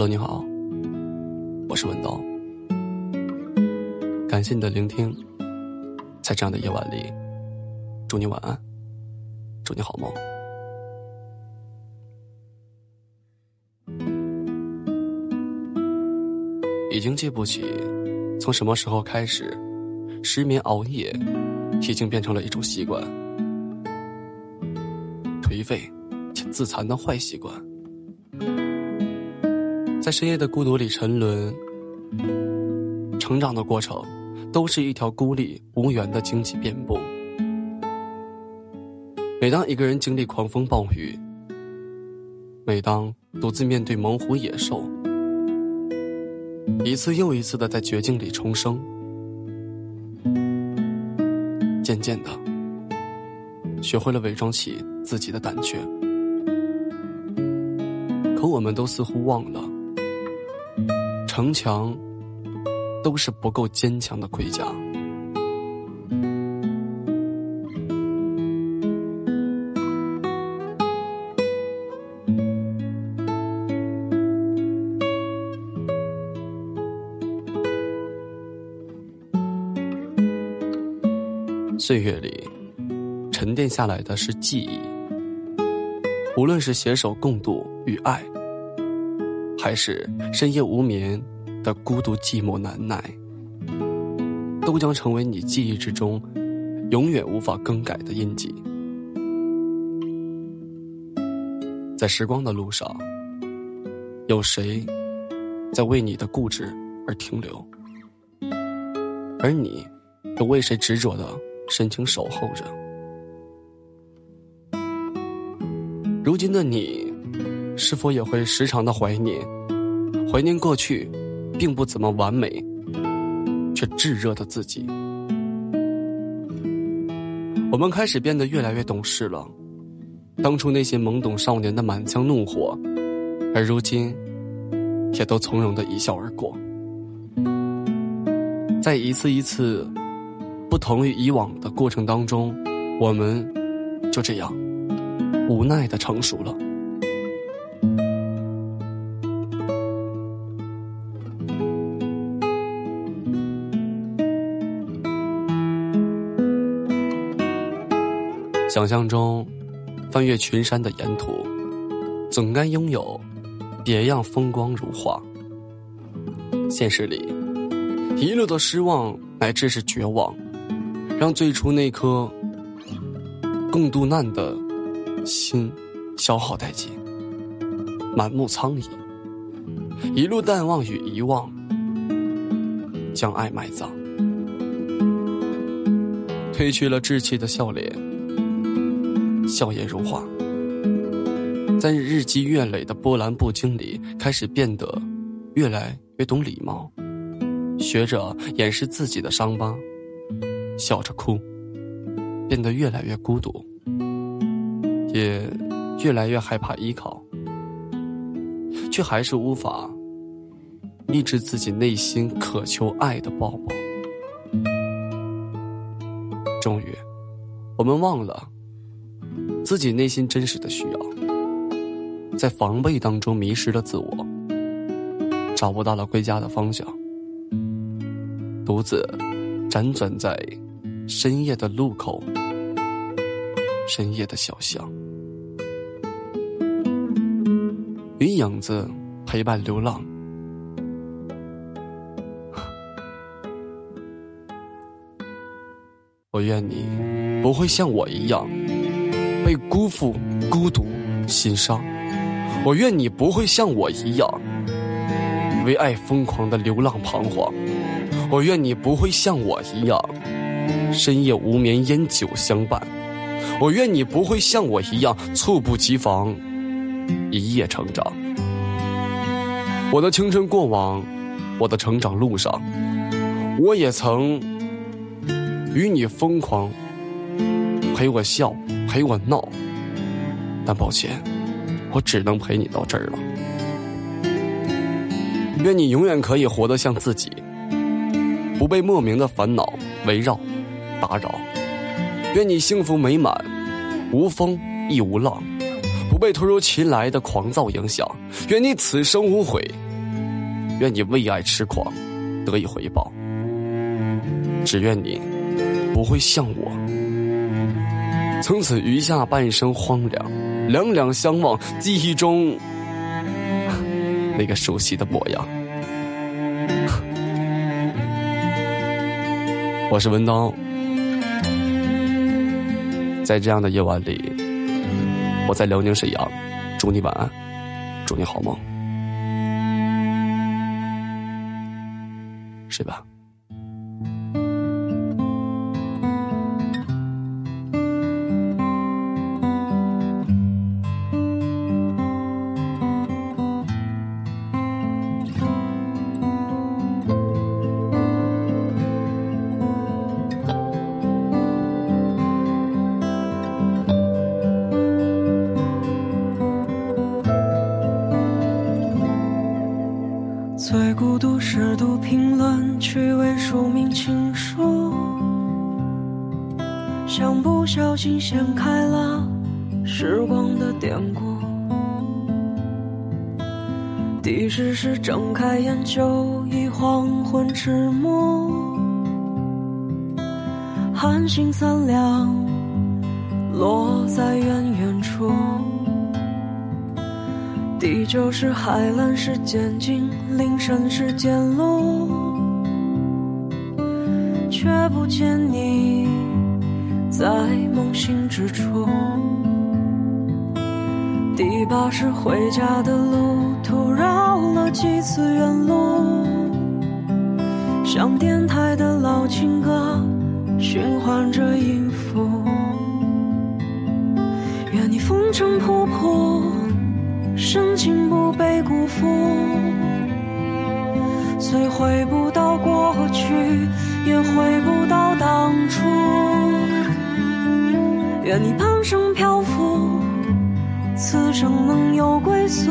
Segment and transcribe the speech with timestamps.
[0.00, 0.42] Hello，你好，
[1.68, 2.18] 我是文刀。
[4.26, 5.14] 感谢你的聆听，
[6.22, 7.12] 在这样的夜晚里，
[8.08, 8.58] 祝你晚安，
[9.62, 10.10] 祝你好梦。
[16.90, 17.62] 已经记不起
[18.40, 19.54] 从什么时候开始，
[20.22, 21.14] 失眠熬夜
[21.82, 23.04] 已经变成了一种习惯，
[25.42, 25.82] 颓废
[26.34, 27.69] 且自残的坏习惯。
[30.10, 31.54] 在深夜的孤独里沉沦，
[33.20, 34.02] 成长的过程
[34.52, 36.98] 都是一条孤立无援的荆棘遍布。
[39.40, 41.16] 每当一个人经历狂风暴雨，
[42.66, 44.82] 每当独自面对猛虎野兽，
[46.84, 48.80] 一次又一次的在绝境里重生，
[51.84, 52.30] 渐渐的
[53.80, 55.78] 学会了伪装起自己的胆怯，
[58.36, 59.69] 可我们都似乎忘了。
[61.40, 61.96] 城墙
[63.02, 64.62] 都是不够坚强的盔甲。
[81.78, 82.46] 岁月里
[83.32, 84.78] 沉淀下来的是记忆，
[86.36, 88.22] 无论是携手共度与爱。
[89.62, 91.22] 还是深夜无眠
[91.62, 92.98] 的孤独寂寞难耐，
[94.62, 96.18] 都将成为你记忆之中
[96.90, 98.54] 永远无法更改的印记。
[101.98, 102.96] 在时光的路上，
[104.28, 104.82] 有谁
[105.74, 106.66] 在为你的固执
[107.06, 107.62] 而停留？
[109.40, 109.86] 而你
[110.38, 111.38] 又为谁执着的
[111.68, 112.64] 深情守候着？
[116.24, 117.09] 如今的你。
[117.80, 119.40] 是否也会时常的怀念，
[120.30, 121.10] 怀念过去，
[121.58, 122.62] 并不怎么完美，
[123.74, 124.86] 却炙热的自己？
[127.72, 129.48] 我们开始变得越来越懂事了，
[130.42, 132.78] 当初那些懵懂少年的满腔怒火，
[133.54, 134.14] 而如今，
[135.14, 136.54] 也都从容的一笑而过。
[138.82, 139.88] 在一次一次
[140.68, 142.54] 不同于以往的过程当中，
[143.00, 143.42] 我们
[144.12, 144.54] 就这样
[145.48, 146.54] 无奈的成熟了。
[158.72, 159.44] 想象中，
[160.12, 161.44] 翻越群山的沿途，
[162.30, 163.20] 总该拥有
[163.84, 165.20] 别样风光如画。
[166.70, 167.34] 现实里，
[168.16, 170.32] 一路的失望乃至是绝望，
[171.18, 172.30] 让最初那颗
[173.72, 174.56] 共度难的
[175.26, 175.68] 心
[176.16, 176.92] 消耗殆尽，
[178.16, 178.84] 满目苍夷。
[180.14, 181.52] 一路淡忘与遗忘，
[183.14, 183.90] 将爱埋葬，
[186.52, 188.09] 褪去了稚气的笑脸。
[189.50, 190.22] 笑颜如花，
[191.80, 194.86] 在日积月累的波澜不惊里，开始变得
[195.54, 196.90] 越来越懂礼貌，
[197.78, 199.76] 学着掩饰自己的伤疤，
[200.78, 201.36] 笑着哭，
[202.48, 203.52] 变得越来越孤独，
[205.12, 205.42] 也
[206.04, 207.20] 越来越害怕依靠，
[208.92, 209.90] 却还是无法
[211.08, 213.74] 抑制自己内心渴求爱的抱抱。
[216.62, 216.94] 终于，
[217.76, 218.46] 我们忘了。
[219.70, 220.98] 自己内心真实的需要，
[222.36, 224.26] 在防备当中迷失了自我，
[225.54, 226.84] 找不到了归家的方向，
[228.66, 229.08] 独自
[229.70, 230.36] 辗转在
[231.06, 232.20] 深夜的路口、
[233.86, 234.90] 深夜的小巷，
[238.18, 238.90] 与影子
[239.24, 240.04] 陪伴流浪。
[246.32, 246.84] 我愿你
[247.40, 248.50] 不会像我一样。
[249.50, 250.14] 被辜负、
[250.48, 250.86] 孤独、
[251.26, 251.82] 心伤，
[252.64, 254.40] 我愿你不会像我一样
[255.66, 257.52] 为爱疯狂的流浪彷徨。
[258.30, 260.00] 我愿你不会像我一样
[260.92, 262.80] 深夜无眠烟酒相伴。
[263.60, 266.32] 我愿你不会像我一样猝不及防
[267.32, 268.06] 一夜成长。
[269.90, 271.02] 我的青春过往，
[271.58, 272.62] 我的成长路上，
[273.58, 274.40] 我也曾
[275.74, 276.70] 与你疯狂，
[277.96, 278.54] 陪我笑。
[278.90, 279.48] 陪我闹，
[280.66, 281.22] 但抱歉，
[281.92, 283.18] 我只能陪你到这儿了。
[285.62, 287.30] 愿你永远可以活得像自己，
[288.58, 289.72] 不被莫名的烦恼
[290.06, 290.38] 围绕、
[291.00, 291.32] 打扰。
[292.34, 293.32] 愿你幸福美满，
[294.10, 294.58] 无风
[294.90, 295.40] 亦无浪，
[296.10, 298.04] 不被突如其来的狂躁影响。
[298.48, 299.62] 愿你此生无悔，
[300.80, 301.92] 愿你为爱痴狂，
[302.44, 303.12] 得以回报。
[304.64, 305.20] 只愿你
[305.94, 306.72] 不会像我，
[308.42, 312.56] 从此余下半生荒凉，两两相望，记忆中
[314.38, 315.46] 那个熟悉的模样。
[319.92, 320.52] 我是文刀，
[323.24, 324.32] 在这样的夜晚里，
[325.48, 326.32] 我在辽宁沈阳，
[326.78, 327.28] 祝你晚安，
[328.06, 328.56] 祝你好梦，
[332.68, 333.02] 睡吧。
[360.60, 364.92] 最孤独是读评论，趣味署名情书，
[367.06, 369.26] 像不小心掀开了
[369.86, 371.22] 时光的典故。
[374.22, 378.76] 第十是睁开眼就已黄昏迟暮，
[380.94, 382.28] 寒星三两
[383.54, 385.32] 落在远远处。
[387.80, 392.10] 第九是海蓝是渐近，林深是渐露，
[394.50, 396.06] 却不见你
[397.08, 397.26] 在
[397.74, 398.86] 梦醒之处。
[401.34, 406.26] 第八是回家的路途绕了几次远路，
[407.82, 409.98] 像电台的老情歌
[410.58, 412.28] 循环着音符。
[414.70, 416.59] 愿你风尘仆仆。
[417.42, 419.06] 深情不被辜负，
[421.38, 423.24] 虽回不到过去，
[424.04, 425.80] 也回不到当初。
[428.22, 430.00] 愿你半生漂浮，
[430.94, 432.70] 此生能有归宿。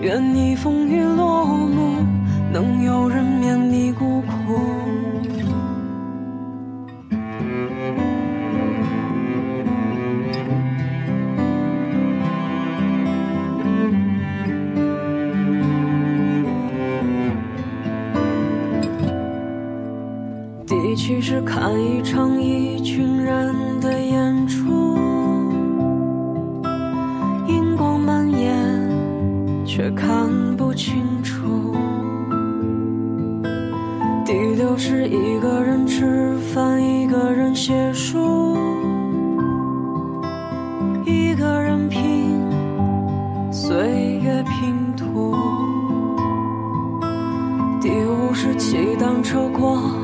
[0.00, 2.03] 愿你风雨落幕，
[21.26, 24.94] 是看一场一群人的演出，
[27.48, 28.54] 荧光蔓延，
[29.64, 30.28] 却看
[30.58, 31.74] 不清楚。
[34.22, 38.54] 第六是一个人吃饭，一个人写书，
[41.06, 42.38] 一个人拼
[43.50, 43.74] 岁
[44.22, 45.34] 月拼图。
[47.80, 50.03] 第五是骑单车过。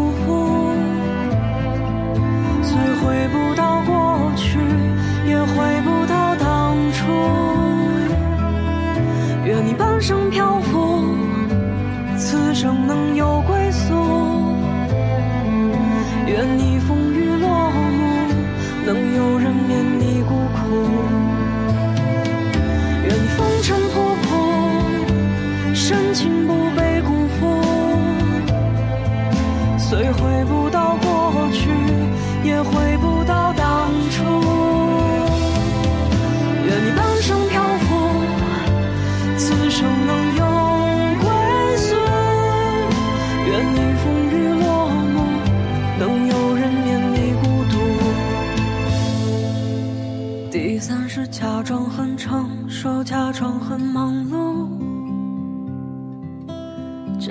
[12.61, 13.60] 生能有归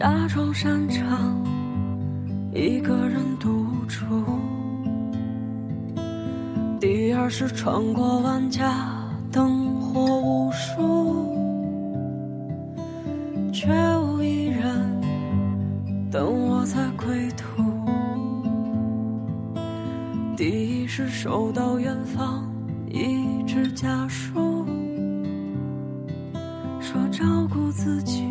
[0.01, 1.45] 假装擅长
[2.55, 4.07] 一个人独处。
[6.81, 8.89] 第二是穿过万家
[9.31, 11.37] 灯火无数，
[13.53, 14.65] 却无一人
[16.11, 17.63] 等我在归途。
[20.35, 22.43] 第一是收到远方。
[22.89, 24.65] 一纸家书，
[26.81, 28.25] 说照顾自己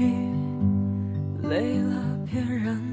[1.50, 2.89] 累了别人。